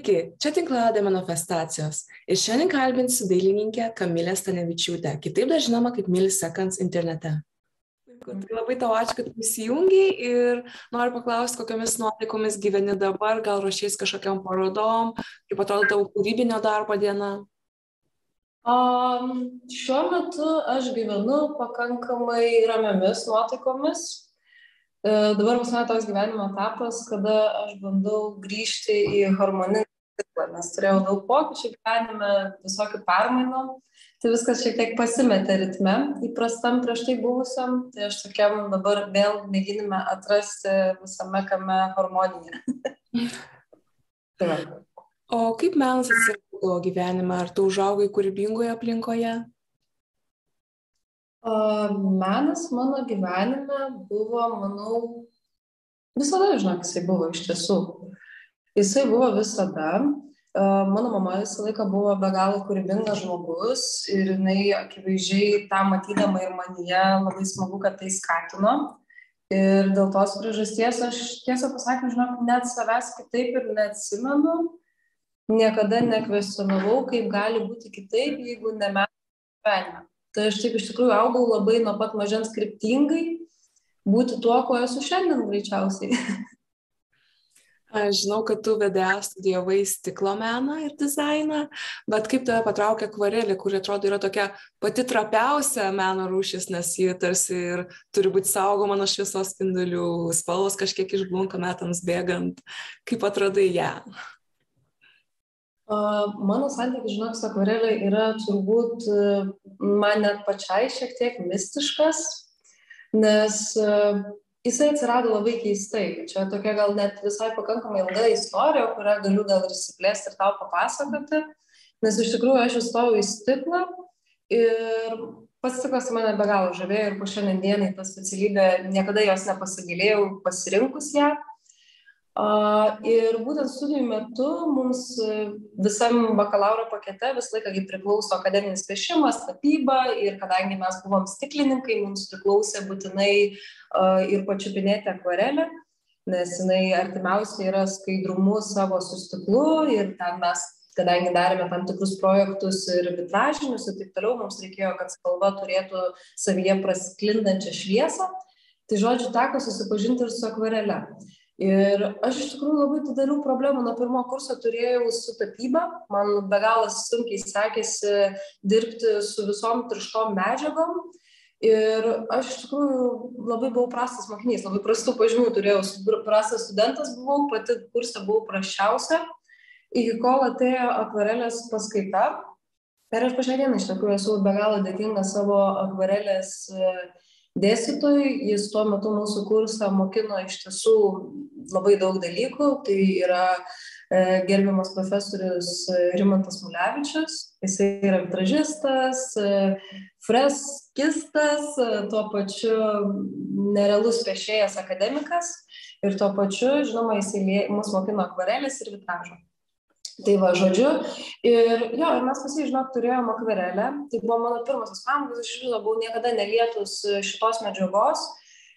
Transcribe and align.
Sveiki, 0.00 0.32
čia 0.40 0.48
tinklaladė 0.56 1.02
manifestacijos 1.04 2.06
ir 2.24 2.38
šiandien 2.40 2.70
kalbinsiu 2.72 3.26
dailininkę 3.28 3.90
Kamilę 3.98 4.32
Stanevičiūtę, 4.32 5.10
kitaip 5.20 5.50
dar 5.50 5.60
žinoma 5.60 5.90
kaip 5.92 6.06
Milliseconds 6.08 6.78
internete. 6.80 7.34
Tai 8.24 8.36
labai 8.56 8.78
tau 8.80 8.94
ačiū, 8.96 9.18
kad 9.18 9.28
prisijungiai 9.34 10.14
ir 10.24 10.62
noriu 10.94 11.12
paklausti, 11.18 11.58
kokiamis 11.60 11.98
nuotaikomis 12.00 12.56
gyveni 12.62 12.94
dabar, 12.96 13.42
gal 13.44 13.60
ruošiais 13.60 13.98
kažkokiam 14.00 14.40
parodom, 14.46 15.12
kaip 15.52 15.60
atrodo 15.66 15.90
tavo 15.92 16.08
kūrybinio 16.16 16.62
darbo 16.64 16.96
diena. 16.96 17.34
Um, 18.64 19.60
šiuo 19.68 20.00
metu 20.14 20.48
aš 20.78 20.94
gyvenu 20.96 21.42
pakankamai 21.60 22.64
ramiamis 22.72 23.28
nuotaikomis. 23.28 24.08
E, 25.00 25.12
dabar 25.36 25.60
pas 25.60 25.70
mane 25.72 25.86
toks 25.88 26.08
gyvenimo 26.08 26.50
etapas, 26.52 27.04
kada 27.08 27.36
aš 27.66 27.78
bandau 27.84 28.34
grįžti 28.40 29.00
į 29.20 29.22
harmoninį 29.36 29.86
ciklą, 30.40 30.54
nes 30.54 30.72
turėjau 30.74 31.00
daug 31.04 31.22
pokyčių 31.28 31.70
gyvenime, 31.74 32.30
visokių 32.64 33.00
permainų, 33.06 33.62
tai 34.20 34.32
viskas 34.32 34.62
šiek 34.62 34.76
tiek 34.76 34.96
pasimetė 34.96 35.58
ritme 35.60 35.94
įprastam 36.22 36.80
prieš 36.82 37.04
tai 37.06 37.16
buvusiam, 37.20 37.90
tai 37.92 38.08
aš 38.08 38.22
tokiam 38.24 38.70
dabar 38.70 39.10
vėl 39.12 39.46
mėginime 39.50 40.00
atrasti 40.10 40.96
visame 41.02 41.44
kame 41.48 41.78
harmoniją. 41.96 42.60
tai 44.40 44.56
o 45.30 45.54
kaip 45.54 45.76
menas 45.76 46.10
atsirado 46.10 46.80
gyvenime, 46.82 47.34
ar 47.36 47.50
tu 47.50 47.66
užaugai 47.68 48.10
kūrybingoje 48.10 48.72
aplinkoje? 48.72 49.34
Menas 51.40 52.70
mano 52.70 53.06
gyvenime 53.08 54.06
buvo, 54.10 54.42
manau, 54.60 54.98
visada, 56.18 56.58
žinok, 56.60 56.82
jisai 56.84 57.06
buvo 57.06 57.30
iš 57.32 57.46
tiesų. 57.46 57.78
Jisai 58.78 59.06
buvo 59.10 59.32
visada. 59.34 60.00
Mano 60.54 61.10
mama 61.12 61.36
visą 61.38 61.62
laiką 61.62 61.84
buvo 61.90 62.16
be 62.18 62.30
galo 62.34 62.64
kūrybingas 62.66 63.20
žmogus 63.22 63.82
ir 64.10 64.32
jinai 64.32 64.72
akivaizdžiai 64.80 65.68
tą 65.70 65.84
matydama 65.86 66.42
ir 66.42 66.56
manyje 66.58 67.02
labai 67.22 67.44
smagu, 67.46 67.78
kad 67.78 68.00
tai 68.00 68.10
skatino. 68.10 68.72
Ir 69.54 69.92
dėl 69.94 70.10
tos 70.14 70.34
priežasties 70.38 70.98
aš 71.06 71.20
tiesą 71.46 71.70
pasakius, 71.70 72.16
žinok, 72.16 72.42
net 72.46 72.66
savęs 72.70 73.12
kitaip 73.16 73.56
ir 73.60 73.70
neatsimenu, 73.78 74.56
niekada 75.54 76.02
nekvestionavau, 76.06 77.04
kaip 77.10 77.30
gali 77.30 77.62
būti 77.62 77.90
kitaip, 77.94 78.38
jeigu 78.42 78.74
ne 78.74 78.90
mes 78.94 79.10
gyvenime. 79.10 80.04
Tai 80.34 80.50
aš 80.50 80.60
taip 80.62 80.78
iš 80.78 80.90
tikrųjų 80.90 81.14
augau 81.14 81.46
labai 81.50 81.78
nuo 81.82 81.94
pat 81.98 82.14
mažens 82.18 82.50
kryptingai, 82.54 83.24
būti 84.06 84.38
tuo, 84.42 84.58
kuo 84.66 84.78
esu 84.82 85.02
šiandien 85.02 85.46
greičiausiai. 85.46 86.14
Aš 87.90 88.20
žinau, 88.22 88.44
kad 88.46 88.60
tu 88.62 88.76
VDA 88.78 89.16
studijavai 89.22 89.80
stiklo 89.88 90.36
meną 90.38 90.76
ir 90.84 90.92
dizainą, 90.98 91.64
bet 92.10 92.28
kaip 92.30 92.44
tave 92.46 92.62
patraukė 92.62 93.08
akvarelė, 93.08 93.56
kuri 93.58 93.80
atrodo 93.80 94.06
yra 94.06 94.20
tokia 94.22 94.52
pati 94.78 95.02
trapiausia 95.02 95.88
meno 95.90 96.28
rūšis, 96.30 96.68
nes 96.70 96.92
ji 97.00 97.16
tarsi 97.18 97.56
ir 97.58 97.82
turi 98.14 98.30
būti 98.30 98.52
saugoma 98.52 98.94
nuo 98.98 99.08
šviesos 99.10 99.50
spindulių, 99.56 100.04
spalvos 100.38 100.78
kažkiek 100.78 101.10
išblunka 101.18 101.58
metams 101.58 102.04
bėgant. 102.06 102.62
Kaip 103.10 103.26
atradai 103.26 103.66
ją? 103.74 103.96
Mano 105.90 106.68
santykis, 106.70 107.16
žinok, 107.16 107.34
su 107.34 107.48
akvarelė 107.48 107.96
yra 108.06 108.28
turbūt 108.44 109.08
man 109.82 110.22
net 110.22 110.44
pačiai 110.46 110.86
šiek 110.94 111.16
tiek 111.18 111.40
mistiškas, 111.42 112.20
nes 113.18 113.64
jisai 114.66 114.90
atsirado 114.92 115.32
labai 115.32 115.56
keistai. 115.62 116.26
Čia 116.30 116.46
tokia 116.50 116.74
gal 116.78 116.94
net 116.98 117.20
visai 117.24 117.50
pakankamai 117.56 118.04
ilga 118.04 118.26
istorija, 118.32 118.90
kurią 118.96 119.16
galiu 119.24 119.44
gal 119.48 119.64
ir 119.66 119.74
įsiplėsti 119.74 120.32
ir 120.32 120.38
tau 120.40 120.56
papasakoti, 120.60 121.42
nes 122.04 122.18
iš 122.20 122.34
tikrųjų 122.34 122.64
aš 122.64 122.80
įstojau 122.82 123.20
į 123.20 123.26
stiklą 123.26 123.84
ir 124.52 125.16
pats 125.60 125.80
stiklas 125.80 126.10
mane 126.14 126.32
be 126.38 126.48
galo 126.48 126.72
žavėjo 126.76 127.12
ir 127.12 127.18
po 127.20 127.28
šiandien 127.28 127.60
dienai 127.64 127.92
tą 127.96 128.04
specialybę 128.08 128.66
niekada 128.92 129.24
jos 129.26 129.46
nepasigilėjau 129.48 130.26
pasirinkus 130.44 131.12
ją. 131.16 131.34
Ir 132.38 133.40
būtent 133.42 133.66
studijų 133.72 134.04
metu 134.06 134.48
mums 134.70 135.16
visam 135.82 136.36
bakalauro 136.38 136.86
pakete 136.92 137.32
visą 137.34 137.56
laiką 137.56 137.72
kaip 137.74 137.88
priklauso 137.90 138.36
akademinis 138.36 138.86
piešimas, 138.86 139.42
tapyba 139.48 140.14
ir 140.14 140.38
kadangi 140.38 140.78
mes 140.78 141.00
buvom 141.02 141.26
stiklininkai, 141.26 141.98
mums 142.04 142.28
priklausė 142.30 142.84
būtinai 142.86 143.32
ir 144.30 144.44
pačiupinėti 144.46 145.10
akvarelę, 145.10 145.66
nes 146.30 146.52
jinai 146.60 146.92
artimiausiai 147.00 147.66
yra 147.72 147.82
skaidrumu 147.90 148.60
savo 148.62 149.00
su 149.02 149.18
stiklu 149.18 149.90
ir 149.90 150.14
ten 150.20 150.38
mes, 150.38 150.62
kadangi 150.94 151.34
darėme 151.34 151.66
tam 151.72 151.82
tikrus 151.88 152.14
projektus 152.22 152.84
ir 152.94 153.10
vitražinius 153.18 153.88
ir 153.90 153.98
taip 153.98 154.14
toliau, 154.14 154.36
mums 154.38 154.62
reikėjo, 154.62 154.94
kad 155.02 155.10
spalva 155.10 155.50
turėtų 155.58 156.06
savyje 156.38 156.78
prasklindančią 156.86 157.74
šviesą. 157.74 158.30
Tai 158.90 158.98
žodžiu, 158.98 159.28
teko 159.34 159.58
susipažinti 159.62 160.26
ir 160.26 160.32
su 160.34 160.46
akvarele 160.48 161.02
ir 161.60 162.02
aš 162.24 162.38
iš 162.40 162.52
tikrųjų 162.54 162.76
labai 162.78 163.00
didelių 163.04 163.36
problemų 163.44 163.84
nuo 163.84 163.92
pirmo 163.98 164.22
kurso 164.30 164.56
turėjau 164.62 165.10
su 165.12 165.36
tapyba. 165.38 165.84
Man 166.12 166.48
be 166.50 166.60
galo 166.62 166.88
sunkiai 166.92 167.40
sekėsi 167.42 168.14
dirbti 168.64 169.18
su 169.26 169.44
visom 169.48 169.84
tirštom 169.90 170.32
medžiagom. 170.38 171.02
Ir 171.60 172.06
aš 172.32 172.54
iš 172.54 172.60
tikrųjų 172.62 173.08
labai 173.44 173.68
buvau 173.74 173.90
prastas 173.92 174.30
mokinys 174.32 174.64
labai 174.64 174.80
prastų 174.86 175.12
pažymių 175.18 175.50
turėjau. 175.56 175.82
Prastas 176.24 176.70
studentas 176.70 177.12
buvau 177.18 177.50
pati 177.52 177.76
kurse 177.92 178.24
buvau 178.24 178.46
prasčiausia. 178.48 179.20
Iki 179.90 180.16
kol 180.22 180.46
atėjo 180.46 180.86
akvarelės 181.02 181.66
paskaita. 181.68 182.28
Ir 183.10 183.26
aš 183.26 183.36
dienai 183.50 183.76
iš 183.76 183.90
tikrųjų 183.90 184.16
esu 184.16 184.38
be 184.44 184.54
galo 184.54 184.80
dėkinga 184.86 185.26
savo 185.26 185.58
akvarelės 185.82 186.70
dėstytojui 187.58 188.50
jis 188.50 188.68
tuo 188.72 188.84
metu 188.88 189.12
mūsų 189.14 189.44
kursą 189.48 189.90
mokino 189.94 190.38
iš 190.44 190.60
tiesų 190.64 190.96
labai 191.74 191.96
daug 192.00 192.20
dalykų. 192.22 192.70
Tai 192.86 192.98
yra 193.24 193.44
e, 193.56 194.22
gerbiamas 194.48 194.92
profesorius 194.94 195.72
rimantas 196.18 196.60
mulevičius. 196.64 197.40
Jisai 197.64 197.90
yra 198.06 198.22
vitražistas 198.26 199.26
e, 199.40 199.52
freskistas 200.26 201.76
e, 201.80 201.90
tuo 202.12 202.26
pačiu 202.32 202.78
nerealus 203.74 204.22
piešėjas 204.26 204.78
akademikas. 204.82 205.52
Ir 206.06 206.16
tuo 206.20 206.32
pačiu 206.38 206.80
žinoma 206.86 207.18
jisai 207.20 207.68
mus 207.72 207.92
mokino 207.92 208.24
akvarelės 208.24 208.80
ir 208.84 208.94
vitražo 208.96 209.36
Tai 210.26 210.36
va, 210.42 210.50
žodžiu. 210.56 210.90
Ir 211.46 211.86
jo, 211.96 212.10
ir 212.18 212.26
mes 212.26 212.42
pas 212.42 212.56
jį, 212.56 212.66
žinok, 212.68 212.92
turėjom 212.94 213.30
akvarelę. 213.32 213.88
Tai 214.12 214.20
buvo 214.24 214.38
mano 214.42 214.60
pirmasis 214.66 215.04
pamokas, 215.06 215.40
aš 215.44 215.56
viso 215.62 215.80
buvau 215.80 216.00
niekada 216.02 216.34
nelietus 216.36 217.00
šitos 217.26 217.62
medžiagos. 217.64 218.26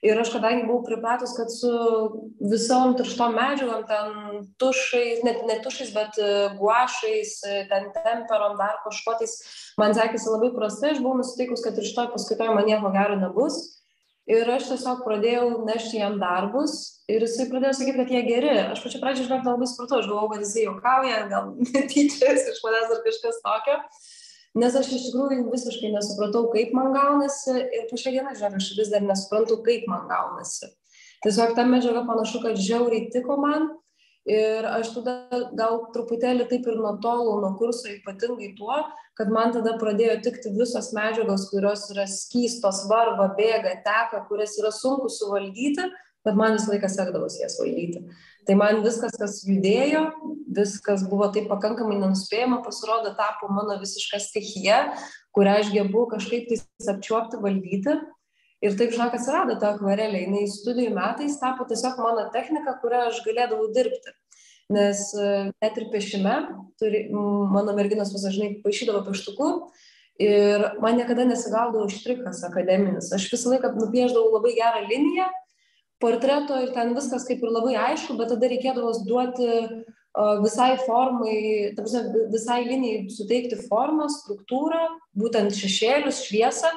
Ir 0.04 0.20
aš 0.20 0.34
kadangi 0.34 0.66
buvau 0.68 0.84
pripratus, 0.84 1.32
kad 1.38 1.48
su 1.48 1.70
visom 2.44 2.98
tirštom 3.00 3.38
medžiagom, 3.40 3.86
ten 3.88 4.42
tušais, 4.60 5.22
net 5.24 5.46
ne 5.48 5.56
tušais, 5.64 5.94
bet 5.96 6.20
e, 6.20 6.32
guašais, 6.60 7.38
e, 7.48 7.62
ten 7.70 7.88
temperom, 7.96 8.58
dar 8.60 8.82
kažkotais, 8.84 9.38
man 9.80 9.96
sekėsi 9.96 10.28
labai 10.28 10.52
prastai, 10.58 10.92
aš 10.92 11.00
buvau 11.00 11.22
nusiteikus, 11.22 11.64
kad 11.64 11.80
ir 11.80 11.88
šitoj 11.88 12.12
paskaitoje 12.18 12.52
man 12.52 12.68
nieko 12.68 12.92
gero 12.92 13.16
nebus 13.22 13.62
ir 14.30 14.50
aš 14.56 14.70
tiesiog 14.72 15.04
pradėjau 15.06 15.48
nešti 15.68 16.00
jam 16.00 16.18
darbus 16.22 17.04
ir 17.12 17.26
jisai 17.26 17.50
pradėjo 17.52 17.74
sakyti, 17.80 17.98
kad 18.00 18.12
jie 18.14 18.24
geri. 18.28 18.52
Aš 18.74 18.84
pačiu 18.86 19.02
pradžioje, 19.04 19.28
žinok, 19.30 19.46
nelabai 19.48 19.70
supratau, 19.70 20.00
aš 20.00 20.10
galvojau, 20.10 20.32
kad 20.34 20.46
jisai 20.46 20.68
juokauja, 20.68 21.22
gal 21.32 21.50
netyčias 21.74 22.48
iš 22.54 22.62
manęs 22.66 22.94
ar 22.96 23.04
kažkas 23.08 23.42
tokio. 23.44 23.80
Nes 24.62 24.76
aš 24.78 24.92
iš 24.94 25.08
tikrųjų 25.10 25.48
visiškai 25.50 25.90
nesupratau, 25.96 26.46
kaip 26.54 26.76
man 26.78 26.92
gaunasi 26.94 27.56
ir 27.58 27.88
po 27.90 27.98
šią 27.98 28.14
dieną, 28.14 28.36
žinok, 28.38 28.60
aš 28.60 28.68
vis 28.78 28.92
dar 28.94 29.02
nesuprantu, 29.06 29.58
kaip 29.66 29.88
man 29.90 30.06
gaunasi. 30.12 30.70
Tiesiog 31.26 31.56
ta 31.58 31.66
medžiaga 31.66 32.04
panašu, 32.06 32.44
kad 32.44 32.60
žiauriai 32.60 33.08
tiko 33.12 33.40
man 33.42 33.72
ir 34.26 34.68
aš 34.70 34.94
tada 34.98 35.44
gal 35.58 35.82
truputėlį 35.96 36.48
taip 36.52 36.68
ir 36.72 36.78
nutolau 36.80 37.40
nuo 37.44 37.52
kurso 37.60 37.90
ypatingai 37.92 38.54
tuo 38.58 38.78
kad 39.18 39.30
man 39.30 39.52
tada 39.54 39.76
pradėjo 39.82 40.16
tikti 40.26 40.54
visos 40.56 40.94
medžiagos 40.96 41.50
kurios 41.52 41.90
yra 41.94 42.08
skystos 42.10 42.86
varva 42.90 43.30
bėga 43.38 43.76
teka 43.86 44.24
kurias 44.30 44.56
yra 44.62 44.72
sunku 44.72 45.12
suvaldyti 45.12 45.90
bet 46.24 46.38
man 46.40 46.56
visą 46.56 46.72
laiką 46.72 46.88
sekdavosi 46.88 47.42
jas 47.44 47.58
valdyti. 47.60 48.04
Tai 48.48 48.56
man 48.60 48.82
viskas 48.84 49.16
kas 49.20 49.42
judėjo 49.48 50.06
viskas 50.56 51.04
buvo 51.10 51.30
taip 51.34 51.50
pakankamai 51.52 51.98
nenuspėjama 52.00 52.62
pasirodo 52.66 53.14
tapo 53.18 53.50
mano 53.52 53.76
visiška 53.82 54.22
stichija 54.24 54.80
kurią 55.36 55.60
aš 55.62 55.72
gebu 55.74 56.06
kažkaip 56.12 56.50
tais 56.52 56.90
apčiuopti 56.94 57.42
valdyti 57.44 57.98
ir 58.64 58.76
taip 58.80 58.94
žinok 58.96 59.16
atsirado 59.18 59.56
ta 59.60 59.74
akvarelė. 59.74 60.26
Jinai 60.26 60.44
studijų 60.52 60.94
metais 60.96 61.40
tapo 61.42 61.68
tiesiog 61.70 62.00
mano 62.04 62.28
technika 62.36 62.78
kuria 62.82 63.08
aš 63.10 63.22
galėdavau 63.26 63.70
dirbti. 63.76 64.14
Nes 64.74 65.10
e, 65.20 65.32
net 65.62 65.80
ir 65.80 65.90
piešime 65.92 66.36
turi 66.80 67.06
mano 67.12 67.76
merginos 67.76 68.14
vis 68.16 68.24
dažnai 68.26 68.54
paišydavo 68.64 69.04
pieštuku 69.10 69.50
ir 70.24 70.64
man 70.82 70.96
niekada 70.98 71.26
nesigaudavo 71.28 71.90
štrichas 71.92 72.44
akademinis. 72.48 73.12
Aš 73.12 73.28
visą 73.34 73.52
laiką 73.54 73.74
nupiešdavau 73.76 74.38
labai 74.38 74.54
gerą 74.56 74.86
liniją 74.88 75.28
portreto 76.04 76.60
ir 76.64 76.72
ten 76.76 76.96
viskas 76.96 77.28
kaip 77.28 77.44
ir 77.44 77.52
labai 77.52 77.76
aišku 77.90 78.16
bet 78.20 78.32
tada 78.32 78.50
reikėdavo 78.52 78.96
duoti 79.08 79.52
visai 80.44 80.78
formai, 80.86 81.74
visai 82.30 82.64
linijai 82.68 83.10
suteikti 83.10 83.58
formą, 83.68 84.06
struktūrą, 84.14 84.84
būtent 85.18 85.56
šešėlius, 85.58 86.22
šviesą. 86.28 86.70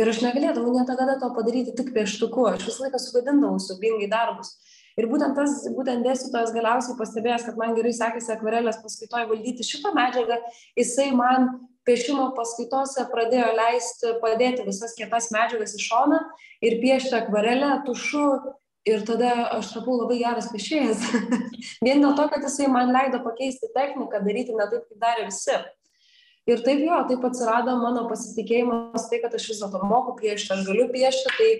Ir 0.00 0.08
aš 0.08 0.22
negalėdavau 0.24 0.72
niekada 0.72 1.18
to 1.20 1.28
padaryti 1.36 1.74
tik 1.76 1.90
pieštuku, 1.92 2.46
aš 2.48 2.62
visą 2.64 2.86
laiką 2.86 3.00
sugadindavau 3.02 3.58
subingai 3.60 4.08
darbus. 4.08 4.54
Ir 5.00 5.08
būtent 5.08 5.36
tas, 5.36 5.58
būtent 5.72 6.04
dėstytojas 6.04 6.52
galiausiai 6.52 6.96
pastebėjęs, 6.98 7.44
kad 7.48 7.58
man 7.60 7.76
gerai 7.76 7.92
sekėsi 7.96 8.32
akvarelės 8.34 8.80
paskaitoje 8.84 9.28
valdyti 9.30 9.64
šitą 9.64 9.92
medžiagą, 9.96 10.38
jisai 10.76 11.10
man 11.16 11.48
piešimo 11.88 12.30
paskaitose 12.36 13.04
pradėjo 13.12 13.52
leisti 13.56 14.16
padėti 14.22 14.66
visas 14.68 14.96
kietas 14.98 15.30
medžiagas 15.34 15.76
į 15.78 15.84
šoną 15.86 16.20
ir 16.64 16.78
piešti 16.82 17.16
akvarelę, 17.18 17.72
tušu 17.88 18.26
ir 18.88 19.04
tada 19.06 19.32
aš 19.58 19.72
tapau 19.76 19.96
labai 20.00 20.20
geras 20.22 20.50
piešėjas. 20.52 21.04
Vien 21.86 22.02
dėl 22.02 22.16
to, 22.18 22.28
kad 22.32 22.44
jisai 22.44 22.68
man 22.72 22.92
leido 22.94 23.22
pakeisti 23.24 23.70
techniką, 23.76 24.20
daryti 24.24 24.56
ne 24.56 24.68
taip, 24.72 24.88
kaip 24.88 25.04
darė 25.04 25.28
visi. 25.30 25.56
Ir 26.50 26.62
taip 26.66 26.80
jo, 26.82 26.96
taip 27.06 27.22
atsirado 27.28 27.76
mano 27.78 28.08
pasitikėjimas, 28.10 29.06
tai, 29.10 29.20
kad 29.22 29.34
aš 29.38 29.44
vis 29.52 29.60
dėlto 29.62 29.82
moku 29.86 30.16
piešti, 30.18 30.50
aš 30.56 30.64
galiu 30.66 30.88
piešti, 30.90 31.34
tai 31.38 31.50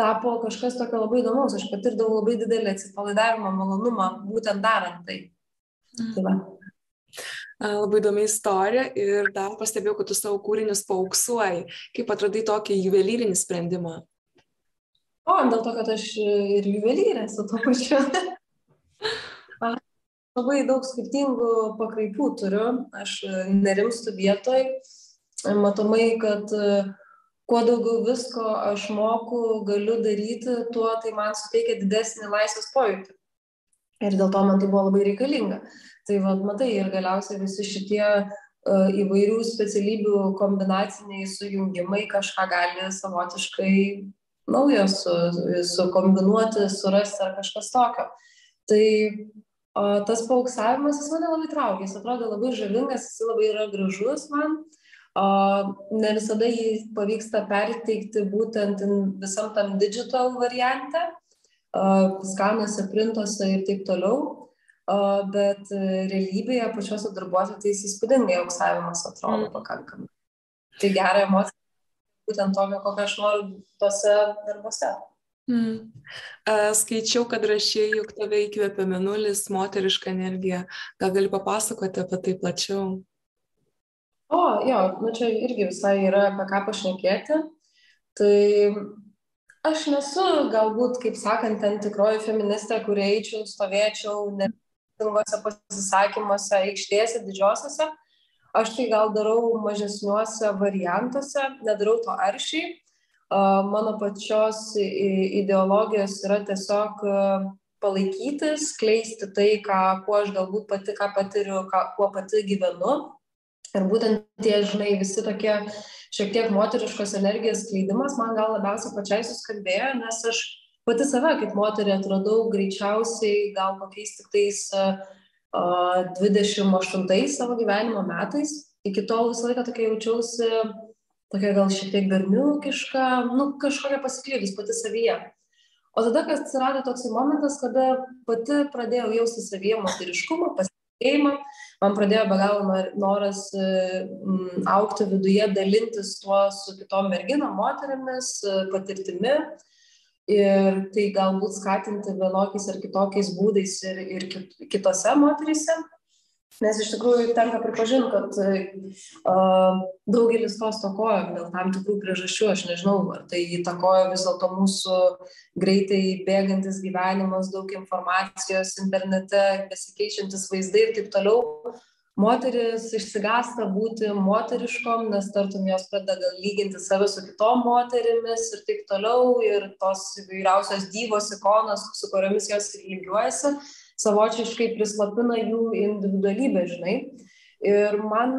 tapo 0.00 0.38
kažkas 0.46 0.78
tokio 0.78 1.02
labai 1.02 1.20
įdomaus, 1.20 1.56
aš 1.58 1.66
patirdavau 1.68 2.22
labai 2.22 2.38
didelį 2.40 2.72
atsipalaidavimą, 2.72 3.52
malonumą, 3.58 4.08
būtent 4.30 4.64
darant 4.64 5.04
tai. 5.08 5.18
Mm. 5.98 6.14
tai 6.14 6.24
va. 6.24 6.36
Labai 7.62 8.00
įdomi 8.00 8.24
istorija 8.24 8.86
ir 8.98 9.28
dar 9.34 9.52
pastebėjau, 9.60 9.98
kad 9.98 10.08
tu 10.08 10.16
savo 10.16 10.40
kūrinius 10.42 10.80
pauksuoji. 10.88 11.66
Kaip 11.94 12.14
atradai 12.14 12.42
tokį 12.48 12.78
juvelyrinį 12.80 13.36
sprendimą? 13.38 13.98
O, 15.28 15.36
dėl 15.52 15.60
to, 15.60 15.74
kad 15.76 15.92
aš 15.92 16.08
ir 16.24 16.66
juvelyrė 16.66 17.28
su 17.30 17.44
to 17.46 17.60
pačiu. 17.62 18.00
Labai 20.32 20.62
daug 20.64 20.84
skirtingų 20.86 21.76
pakraipų 21.76 22.28
turiu, 22.40 22.66
aš 22.96 23.18
nerimstu 23.52 24.14
vietoj, 24.16 24.62
matomai, 25.60 26.14
kad 26.22 26.48
kuo 27.50 27.60
daugiau 27.66 28.04
visko 28.06 28.44
aš 28.70 28.86
moku, 28.96 29.42
galiu 29.68 29.98
daryti, 30.04 30.54
tuo 30.72 30.94
tai 31.02 31.12
man 31.16 31.36
suteikia 31.36 31.76
didesnį 31.82 32.30
laisvės 32.32 32.70
pojūtį. 32.72 33.12
Ir 34.02 34.16
dėl 34.18 34.32
to 34.32 34.46
man 34.46 34.62
tai 34.62 34.70
buvo 34.70 34.86
labai 34.88 35.04
reikalinga. 35.10 35.60
Tai 36.08 36.16
vad, 36.24 36.40
matai, 36.46 36.70
ir 36.80 36.88
galiausiai 36.90 37.38
visi 37.42 37.66
šitie 37.66 38.02
uh, 38.02 38.88
įvairių 39.04 39.38
specialybių 39.46 40.24
kombinaciniai 40.40 41.28
sujungimai 41.30 42.06
kažką 42.10 42.48
gali 42.50 42.88
savotiškai 42.96 43.76
naujo 44.50 44.88
su, 44.90 45.14
sukombinuoti, 45.76 46.66
surasti 46.72 47.22
ar 47.26 47.36
kažkas 47.38 47.70
tokio. 47.74 48.08
Tai 48.70 48.84
o, 49.78 49.82
tas 50.08 50.26
pauksavimas, 50.28 51.00
jis 51.00 51.10
mane 51.12 51.30
labai 51.32 51.48
traukia, 51.50 51.86
jis 51.86 51.96
atrodo 52.00 52.30
labai 52.30 52.52
žavingas, 52.58 53.08
jis 53.10 53.26
labai 53.28 53.48
yra 53.50 53.66
gražus 53.72 54.28
man. 54.32 54.60
O, 55.18 55.24
ne 56.00 56.12
visada 56.16 56.48
jį 56.48 56.94
pavyksta 56.96 57.44
perteikti 57.48 58.24
būtent 58.32 58.84
visam 59.20 59.52
tam 59.56 59.76
digital 59.80 60.32
variante, 60.38 61.02
skanuose, 62.32 62.88
printuose 62.92 63.48
ir 63.48 63.66
taip 63.68 63.84
toliau. 63.88 64.38
O, 64.92 64.96
bet 65.32 65.70
realybėje 66.10 66.72
pačiuose 66.74 67.12
darbuose 67.14 67.54
tai 67.62 67.70
jis 67.70 67.84
įspūdingai 67.92 68.40
auksavimas 68.40 69.04
atrodo 69.08 69.46
mm. 69.46 69.52
pakankamai. 69.54 70.08
Tai 70.82 70.90
gerą 70.96 71.22
emociją 71.28 71.58
būtent 72.28 72.56
tokio, 72.56 72.80
kokią 72.82 73.06
aš 73.06 73.14
noriu 73.22 73.46
tose 73.80 74.14
darbuose. 74.48 74.90
Hmm. 75.50 75.90
Skaičiau, 76.78 77.24
kad 77.30 77.44
rašiai, 77.48 77.96
jog 77.96 78.12
tave 78.14 78.44
įkvėpia 78.46 78.86
menulis, 78.88 79.48
moteriška 79.52 80.12
energija. 80.12 80.64
Gal 81.02 81.14
gali 81.16 81.30
papasakoti 81.32 82.02
apie 82.02 82.20
tai 82.24 82.34
plačiau? 82.38 82.84
O, 84.32 84.42
jo, 84.64 84.82
nu 85.02 85.10
čia 85.16 85.28
irgi 85.28 85.68
visai 85.68 85.96
yra 86.06 86.28
apie 86.30 86.46
ką 86.50 86.62
pašnekėti. 86.68 87.40
Tai 88.18 88.36
aš 89.68 89.88
nesu 89.92 90.26
galbūt, 90.52 91.00
kaip 91.02 91.18
sakant, 91.18 91.60
ten 91.64 91.80
tikroji 91.82 92.22
feministė, 92.24 92.78
kurie 92.86 93.04
eičiau, 93.18 93.42
stovėčiau, 93.48 94.30
netingose 94.38 95.42
pasisakymuose, 95.44 96.62
aikštėse, 96.62 97.24
didžiosiose 97.26 97.90
aš 98.52 98.76
tai 98.76 98.88
gal 98.90 99.12
darau 99.16 99.56
mažesniuose 99.64 100.52
variantuose, 100.60 101.42
nedarau 101.64 101.98
to 102.04 102.16
aršiai. 102.28 102.76
Mano 103.72 103.96
pačios 104.00 104.72
ideologijos 104.76 106.18
yra 106.26 106.42
tiesiog 106.46 107.02
palaikyti, 107.82 108.54
skleisti 108.60 109.28
tai, 109.34 109.48
ką, 109.64 110.04
kuo 110.06 110.20
aš 110.20 110.30
galbūt 110.36 110.68
pati, 110.70 110.94
ką 110.98 111.10
patiriu, 111.16 111.64
ką, 111.70 111.82
kuo 111.96 112.10
pati 112.14 112.44
gyvenu. 112.46 112.94
Ir 113.72 113.86
būtent 113.88 114.26
tie, 114.44 114.58
žinai, 114.68 114.98
visi 115.00 115.24
tokie 115.24 115.54
šiek 116.12 116.32
tiek 116.34 116.50
moteriškos 116.52 117.14
energijos 117.18 117.64
skleidimas 117.64 118.18
man 118.20 118.34
gal 118.36 118.52
labiausiai 118.58 118.92
pačiai 118.98 119.24
suskambėjo, 119.24 119.94
nes 120.02 120.20
aš 120.28 120.42
pati 120.86 121.06
save 121.08 121.32
kaip 121.40 121.56
moterį 121.56 121.96
atradau 121.96 122.50
greičiausiai 122.52 123.52
gal 123.56 123.78
kokiais 123.80 124.12
tik 124.18 124.28
tais 124.34 124.60
uh, 124.76 125.00
28 126.20 127.28
savo 127.32 127.56
gyvenimo 127.56 128.04
metais. 128.08 128.52
Iki 128.84 129.06
tol 129.06 129.30
visą 129.30 129.48
laiką 129.48 129.64
tokia 129.68 129.88
jaučiausi, 129.88 130.48
tokia 131.32 131.54
gal 131.56 131.70
šiek 131.72 131.92
tiek 131.94 132.10
berniukiška, 132.10 133.06
nu, 133.32 133.52
kažkokia 133.62 134.02
pasiklydus 134.04 134.52
pati 134.56 134.76
savyje. 134.76 135.16
O 135.92 136.04
tada, 136.04 136.22
kas 136.24 136.44
atsirado 136.44 136.80
toks 136.86 137.04
momentas, 137.12 137.58
kada 137.60 138.04
pati 138.28 138.62
pradėjau 138.72 139.10
jausti 139.18 139.44
savyje 139.44 139.80
moteriškumą, 139.82 140.52
pasitikėjimą, 140.56 141.32
man 141.84 141.96
pradėjo 141.98 142.22
be 142.30 142.38
galo 142.40 142.78
noras 143.00 143.42
m, 143.56 144.62
aukti 144.72 145.08
viduje, 145.10 145.50
dalintis 145.56 146.14
tuo 146.22 146.46
su 146.54 146.78
kitom 146.78 147.10
merginom, 147.12 147.52
moterimis, 147.58 148.38
patirtimi 148.72 149.36
ir 150.32 150.78
tai 150.94 151.08
galbūt 151.12 151.58
skatinti 151.58 152.14
vienokiais 152.16 152.68
ar 152.70 152.78
kitokiais 152.80 153.32
būdais 153.36 153.74
ir, 153.90 153.98
ir 154.16 154.28
kitose 154.72 155.16
moteryse. 155.18 155.76
Nes 156.60 156.80
iš 156.82 156.90
tikrųjų 156.92 157.32
tenka 157.36 157.62
pripažinti, 157.62 158.10
kad 158.12 158.36
uh, 158.36 159.78
daugelis 160.04 160.58
to 160.60 160.68
stokoja 160.76 161.30
dėl 161.30 161.46
tam 161.54 161.72
tikrų 161.72 161.96
priežasčių. 162.02 162.50
Aš 162.52 162.66
nežinau, 162.68 162.98
ar 163.14 163.24
tai 163.30 163.40
įtakoja 163.56 164.10
vis 164.12 164.26
dėlto 164.26 164.50
mūsų 164.58 164.98
greitai 165.62 166.02
bėgantis 166.26 166.82
gyvenimas, 166.84 167.48
daug 167.54 167.72
informacijos 167.78 168.76
internete, 168.84 169.46
besikeičiantis 169.72 170.50
vaizdai 170.52 170.86
ir 170.88 170.94
taip 170.98 171.10
toliau 171.14 171.40
moteris 172.18 172.90
išsigąsta 172.92 173.66
būti 173.72 174.10
moteriškom, 174.12 175.08
nes 175.12 175.30
tartum 175.32 175.64
jos 175.68 175.86
pradeda 175.90 176.32
lyginti 176.42 176.80
save 176.82 177.08
su 177.08 177.24
kitom 177.24 177.64
moterimis 177.64 178.50
ir 178.52 178.64
taip 178.66 178.82
toliau, 178.90 179.38
ir 179.44 179.70
tos 179.80 180.10
įvairiausios 180.20 180.90
dyvos 180.92 181.30
ikonos, 181.38 181.86
su 181.96 182.10
kuriomis 182.12 182.50
jos 182.52 182.74
lygiuojasi, 182.82 183.54
savočiškai 184.02 184.72
prislapina 184.76 185.38
jų 185.40 185.70
individualybę, 185.78 186.66
žinai. 186.70 186.96
Ir 187.62 187.94
man 188.02 188.32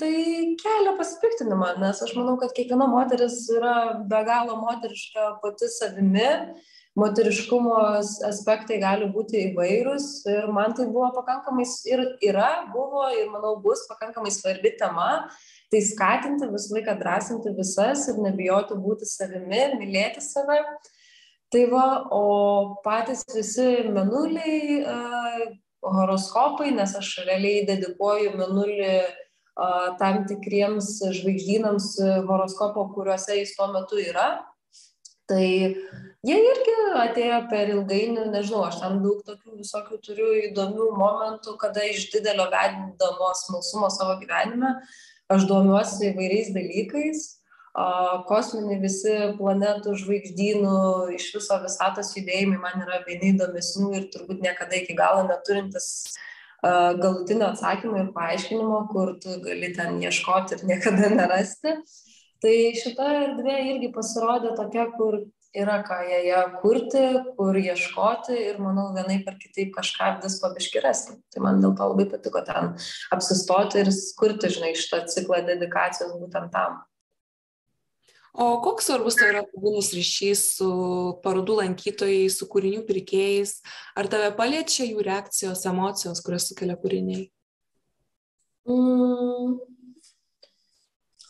tai 0.00 0.12
kelia 0.60 0.94
pasipiktinimą, 0.96 1.74
nes 1.82 2.00
aš 2.00 2.14
manau, 2.16 2.38
kad 2.40 2.54
kiekviena 2.56 2.86
moteris 2.88 3.42
yra 3.52 3.74
be 4.08 4.20
galo 4.24 4.56
moteriška 4.62 5.34
pati 5.42 5.68
savimi 5.68 6.30
moteriškumo 6.98 7.74
aspektai 8.26 8.80
gali 8.82 9.06
būti 9.14 9.44
įvairūs 9.50 10.06
ir 10.32 10.48
man 10.54 10.74
tai 10.76 10.88
buvo 10.90 11.10
pakankamai 11.14 11.66
ir 11.92 12.02
yra, 12.32 12.50
buvo 12.74 13.06
ir 13.14 13.28
manau 13.30 13.54
bus 13.62 13.84
pakankamai 13.90 14.32
svarbi 14.34 14.74
tema. 14.80 15.28
Tai 15.70 15.80
skatinti 15.86 16.48
visą 16.50 16.74
laiką 16.74 16.96
drąsinti 16.98 17.52
visas 17.54 18.08
ir 18.10 18.16
nebijoti 18.18 18.74
būti 18.74 19.06
savimi, 19.06 19.68
mylėti 19.78 20.22
save. 20.24 20.58
Tai 21.50 21.64
va, 21.72 21.86
o 22.14 22.24
patys 22.84 23.24
visi 23.34 23.88
menuliai, 23.90 24.84
horoskopai, 25.82 26.70
nes 26.76 26.92
aš 26.98 27.16
realiai 27.26 27.64
dedikuoju 27.66 28.36
menulį 28.38 28.92
tam 30.00 30.22
tikriems 30.28 30.92
žvaigždynams 31.16 31.88
horoskopo, 32.28 32.86
kuriuose 32.94 33.40
jis 33.40 33.56
tuo 33.56 33.66
metu 33.74 33.98
yra. 33.98 34.28
Tai 35.30 35.42
jie 36.26 36.38
irgi 36.38 36.76
atėjo 37.02 37.42
per 37.50 37.74
ilgainių, 37.74 38.30
nežinau, 38.32 38.64
aš 38.66 38.80
tam 38.82 38.98
daug 39.02 39.20
tokių 39.26 39.58
visokių 39.60 40.00
turiu 40.06 40.30
įdomių 40.48 40.88
momentų, 40.98 41.54
kada 41.60 41.84
iš 41.86 42.08
didelio 42.14 42.48
vedamo 42.50 43.30
smalsumo 43.42 43.90
savo 43.94 44.18
gyvenime 44.22 44.74
aš 45.30 45.46
domiuosi 45.46 46.10
įvairiais 46.10 46.50
dalykais, 46.54 47.20
kosminiai 48.28 48.80
visi 48.82 49.14
planetų, 49.38 49.94
žvaigždynų, 50.02 50.78
iš 51.14 51.28
viso 51.36 51.58
visatos 51.62 52.14
judėjimai 52.16 52.58
man 52.58 52.82
yra 52.82 53.02
vieni 53.06 53.34
įdomesnių 53.34 53.92
ir 53.98 54.08
turbūt 54.14 54.42
niekada 54.42 54.80
iki 54.80 54.96
galo 54.98 55.22
neturintis 55.28 56.16
galutinio 56.60 57.46
atsakymo 57.52 57.96
ir 58.02 58.12
paaiškinimo, 58.14 58.80
kur 58.92 59.14
tu 59.22 59.38
gali 59.44 59.72
ten 59.76 60.00
ieškoti 60.02 60.58
ir 60.58 60.64
niekada 60.74 61.12
nerasti. 61.14 61.76
Tai 62.40 62.54
šita 62.76 63.06
erdvė 63.20 63.56
irgi 63.74 63.90
pasirodė 63.92 64.54
tokia, 64.56 64.86
kur 64.96 65.20
yra 65.56 65.80
ką 65.84 65.98
joje 66.06 66.42
kurti, 66.60 67.02
kur 67.36 67.56
ieškoti 67.58 68.36
ir 68.50 68.60
manau 68.62 68.90
vienai 68.94 69.18
per 69.24 69.36
kitaip 69.40 69.72
kažką 69.74 70.12
vis 70.22 70.38
pabiškirasti. 70.42 71.16
Tai 71.32 71.42
man 71.44 71.60
dėl 71.62 71.74
to 71.76 71.88
labai 71.90 72.06
patiko 72.12 72.42
ten 72.46 72.74
apsistoti 73.14 73.82
ir 73.82 73.90
kurti, 74.20 74.52
žinai, 74.56 74.76
šitą 74.78 75.04
ciklą 75.10 75.42
dedikacijos 75.48 76.16
būtent 76.22 76.52
tam. 76.54 76.80
O 78.30 78.60
koks 78.62 78.86
svarbus 78.86 79.18
tau 79.18 79.30
yra 79.32 79.42
kūnus 79.50 79.90
ryšys 79.96 80.44
su 80.58 80.70
parodų 81.24 81.58
lankytojais, 81.64 82.36
su 82.38 82.46
kūrinių 82.50 82.84
pirkėjais? 82.86 83.56
Ar 83.98 84.10
tave 84.12 84.30
paliečia 84.38 84.86
jų 84.86 85.02
reakcijos, 85.06 85.66
emocijos, 85.66 86.22
kurias 86.22 86.46
sukelia 86.50 86.78
kūriniai? 86.78 87.26
Mm, 88.70 89.58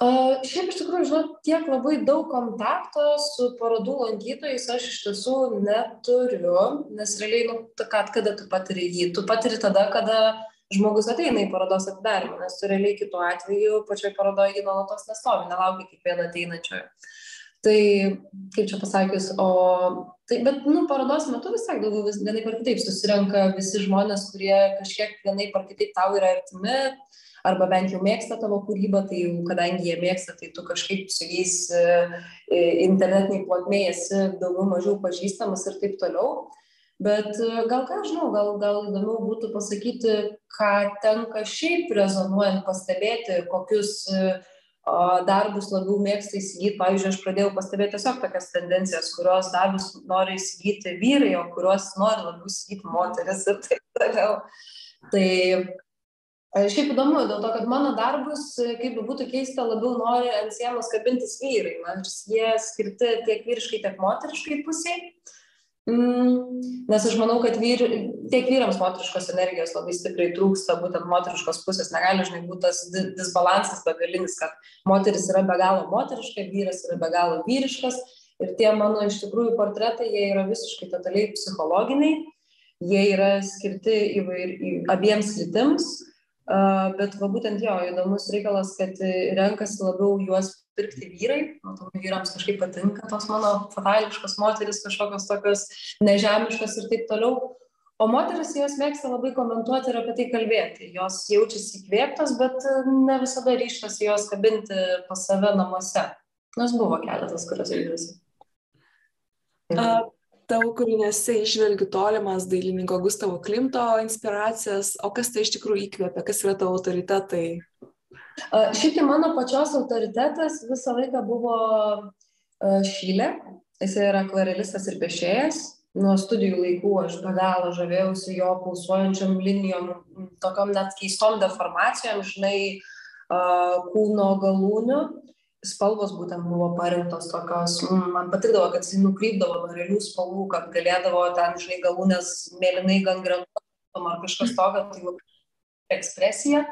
Šiaip 0.01 0.71
iš 0.73 0.79
tikrųjų, 0.79 1.07
žinot, 1.11 1.33
tiek 1.45 1.67
labai 1.69 1.99
daug 2.09 2.31
kontakto 2.33 3.19
su 3.21 3.51
parodų 3.59 3.99
lankytojais 4.07 4.65
aš 4.73 4.87
iš 4.89 5.01
tiesų 5.05 5.35
neturiu, 5.61 6.55
nes 6.97 7.13
realiai, 7.21 7.43
nu, 7.51 7.57
kad, 7.77 8.09
kada 8.15 8.33
tu 8.39 8.47
patiri 8.49 8.87
jį, 8.89 9.11
tu 9.13 9.27
patiri 9.29 9.59
tada, 9.61 9.85
kada 9.93 10.23
žmogus 10.75 11.09
ateina 11.11 11.43
į 11.43 11.51
parodos 11.53 11.89
atidarimą, 11.91 12.39
nes 12.43 12.59
tu 12.61 12.71
realiai 12.71 12.99
kitu 12.99 13.21
atveju 13.27 13.83
pačioje 13.89 14.15
parodoje 14.17 14.55
jį 14.57 14.65
nuolatos 14.67 15.09
nestovi, 15.09 15.49
nelaukia 15.51 15.89
kiekvieno 15.91 16.29
ateinančiojo. 16.29 16.87
Tai, 17.61 17.81
kaip 18.55 18.69
čia 18.71 18.79
pasakius, 18.81 19.27
o, 19.37 19.49
tai, 20.31 20.39
bet, 20.47 20.63
nu, 20.65 20.87
parodos 20.89 21.27
metu 21.29 21.51
vis 21.53 21.67
tiek 21.67 21.83
daugiau 21.83 22.07
vis 22.07 22.21
vienaip 22.23 22.47
ar 22.49 22.57
kitaip 22.63 22.81
susirenka 22.81 23.51
visi 23.59 23.83
žmonės, 23.85 24.31
kurie 24.33 24.55
kažkiek 24.79 25.19
vienaip 25.27 25.59
ar 25.59 25.67
kitaip 25.69 25.93
tau 25.99 26.15
yra 26.17 26.31
artimi, 26.39 26.79
arba 27.47 27.69
bent 27.69 27.93
jau 27.93 28.01
mėgsta 28.05 28.39
tavo 28.41 28.63
kūrybą, 28.65 29.05
tai 29.11 29.25
jau 29.25 29.45
kadangi 29.49 29.91
jie 29.91 29.99
mėgsta, 30.01 30.39
tai 30.41 30.49
tu 30.57 30.65
kažkaip 30.65 31.13
su 31.13 31.29
jais 31.29 31.57
e, 31.75 31.85
internetiniai 32.87 33.45
plotmėje 33.49 33.93
esi 33.93 34.23
daugiau 34.41 34.67
mažiau 34.71 34.97
pažįstamas 35.05 35.67
ir 35.69 35.79
taip 35.83 36.01
toliau. 36.01 36.49
Bet 37.01 37.33
e, 37.41 37.51
gal 37.71 37.87
ką 37.89 38.03
žinau, 38.05 38.31
gal, 38.35 38.55
gal 38.61 38.83
įdomiau 38.91 39.19
būtų 39.25 39.53
pasakyti, 39.55 40.17
ką 40.57 40.73
tenka 41.05 41.45
šiaip 41.49 41.93
rezonuojant 41.97 42.65
pastebėti, 42.67 43.43
kokius 43.51 44.05
darbus 45.29 45.69
labiau 45.71 45.99
mėgsta 46.03 46.39
įsigyti. 46.39 46.79
Pavyzdžiui, 46.81 47.11
aš 47.13 47.21
pradėjau 47.25 47.51
pastebėti 47.57 47.95
tiesiog 47.97 48.23
tokias 48.23 48.49
tendencijas, 48.55 49.13
kurios 49.17 49.51
darbus 49.53 49.91
nori 50.09 50.39
įsigyti 50.39 50.97
vyrai, 51.03 51.35
o 51.39 51.45
kuriuos 51.55 51.93
nori 52.01 52.25
labiau 52.25 52.49
įsigyti 52.51 52.89
moteris 52.89 53.47
ir 53.49 53.61
taip 53.67 54.01
toliau. 54.01 54.41
Tai 55.13 55.29
Šiaip 56.51 56.89
įdomu, 56.91 57.21
dėl 57.31 57.39
to, 57.45 57.49
kad 57.55 57.69
mano 57.71 57.93
darbus, 57.95 58.57
kaip 58.81 58.97
būtų 59.07 59.29
keista, 59.31 59.63
labiau 59.63 59.93
nori 60.01 60.33
ant 60.35 60.51
sienos 60.51 60.89
kabintis 60.91 61.37
vyrai, 61.39 61.77
nors 61.85 62.25
jie 62.27 62.57
skirti 62.59 63.13
tiek 63.29 63.45
vyriškai, 63.47 63.79
tiek 63.85 64.01
moteriškai 64.03 64.59
pusiai. 64.67 65.13
Mm, 65.89 66.61
nes 66.91 67.07
aš 67.09 67.15
manau, 67.17 67.39
kad 67.41 67.57
vyr, 67.59 67.81
tiek 68.31 68.49
vyrams 68.51 68.79
moteriškos 68.81 69.31
energijos 69.33 69.73
labai 69.75 69.95
stipriai 69.97 70.35
trūksta, 70.37 70.77
būtent 70.83 71.09
moteriškos 71.09 71.63
pusės 71.65 71.89
negali, 71.95 72.27
žinai, 72.29 72.43
būti 72.49 72.67
tas 72.67 72.83
disbalansas 73.17 73.81
begalinis, 73.87 74.37
kad 74.39 74.53
moteris 74.89 75.29
yra 75.33 75.43
be 75.49 75.57
galo 75.61 75.87
moteriška, 75.93 76.45
vyras 76.53 76.85
yra 76.89 76.99
be 77.01 77.11
galo 77.15 77.41
vyriškas. 77.49 77.97
Ir 78.41 78.53
tie 78.61 78.71
mano 78.77 79.03
iš 79.05 79.19
tikrųjų 79.25 79.57
portretai, 79.57 80.09
jie 80.13 80.29
yra 80.35 80.47
visiškai 80.49 80.91
totaliai 80.93 81.33
psichologiniai, 81.35 82.23
jie 82.93 83.03
yra 83.15 83.33
skirti 83.45 83.97
įvair, 84.21 84.55
abiems 84.93 85.35
lytims 85.41 85.91
Bet 86.99 87.15
va 87.21 87.29
būtent 87.31 87.63
jo, 87.63 87.77
įdomus 87.93 88.27
reikalas, 88.35 88.73
kad 88.79 88.99
renkasi 89.39 89.85
labiau 89.85 90.19
juos 90.25 90.51
pirkti 90.79 91.11
vyrai, 91.13 91.41
matau, 91.67 91.91
vyrams 91.95 92.33
kažkaip 92.35 92.59
patinka 92.63 93.07
tos 93.11 93.29
mano 93.31 93.69
fatališkos 93.75 94.35
moteris, 94.41 94.83
kažkokios 94.83 95.29
tokios 95.29 95.67
nežemiškos 96.03 96.77
ir 96.81 96.89
taip 96.91 97.07
toliau. 97.11 97.55
O 98.01 98.07
moteris 98.09 98.55
jos 98.57 98.79
mėgsta 98.81 99.11
labai 99.13 99.35
komentuoti 99.37 99.93
ir 99.93 99.99
apie 100.01 100.15
tai 100.17 100.27
kalbėti. 100.33 100.89
Jos 100.97 101.21
jaučiasi 101.31 101.83
įkvėptos, 101.83 102.33
bet 102.41 102.57
ne 102.89 103.19
visada 103.21 103.55
ryštasi 103.61 104.09
jos 104.09 104.27
kabinti 104.33 104.79
pas 105.07 105.27
save 105.29 105.53
namuose. 105.59 106.07
Nors 106.59 106.75
buvo 106.75 106.99
keletas, 107.05 107.45
kurios 107.47 107.71
ryštasi 107.77 108.17
tavo 110.51 110.73
kūriniuose 110.77 111.39
išvelgiu 111.45 111.87
tolimas 111.93 112.49
dailininko 112.51 112.99
Gustavo 113.05 113.39
Klimto 113.45 113.85
inspiracijas, 114.03 114.97
o 115.03 115.13
kas 115.15 115.33
tai 115.33 115.47
iš 115.47 115.55
tikrųjų 115.57 115.87
įkvėpia, 115.87 116.25
kas 116.27 116.43
yra 116.45 116.57
tavo 116.59 116.77
autoritetai? 116.79 117.47
Šiaip 118.51 118.97
tai 118.97 119.05
mano 119.07 119.33
pačios 119.37 119.75
autoritetas 119.79 120.63
visą 120.69 120.97
laiką 120.97 121.23
buvo 121.27 121.57
Šylė, 122.61 123.31
jis 123.81 123.95
yra 124.01 124.25
akvarelistas 124.27 124.89
ir 124.91 124.99
piešėjas. 125.01 125.61
Nuo 126.01 126.13
studijų 126.21 126.61
laikų 126.61 126.91
aš 127.03 127.17
be 127.25 127.33
galo 127.35 127.73
žavėjausi 127.75 128.37
jo 128.37 128.51
pulsuojančiam 128.63 129.39
linijom, 129.43 129.89
tokiam 130.43 130.71
net 130.75 130.95
keistom 131.01 131.41
deformacijom, 131.43 132.21
žinai, 132.27 132.79
kūno 133.91 134.29
galūnių 134.43 135.01
spalvos 135.67 136.13
būtent 136.17 136.47
buvo 136.49 136.71
parinktos 136.79 137.29
tokios, 137.33 137.81
mm, 137.85 138.13
man 138.15 138.31
patikdavo, 138.33 138.71
kad 138.73 138.87
jis 138.87 139.01
nukrypdavo 139.03 139.61
nuo 139.61 139.75
realių 139.77 139.99
spalvų, 140.03 140.47
kad 140.55 140.71
galėdavo 140.73 141.27
ten, 141.37 141.59
žinai, 141.61 141.83
galūnės 141.85 142.31
mėlynai 142.61 143.01
gan 143.05 143.21
gretom 143.25 144.09
ar 144.09 144.23
kažkas 144.25 144.55
tokio, 144.57 144.87
tai 144.93 145.05
labai 145.05 145.99
ekspresija. 145.99 146.65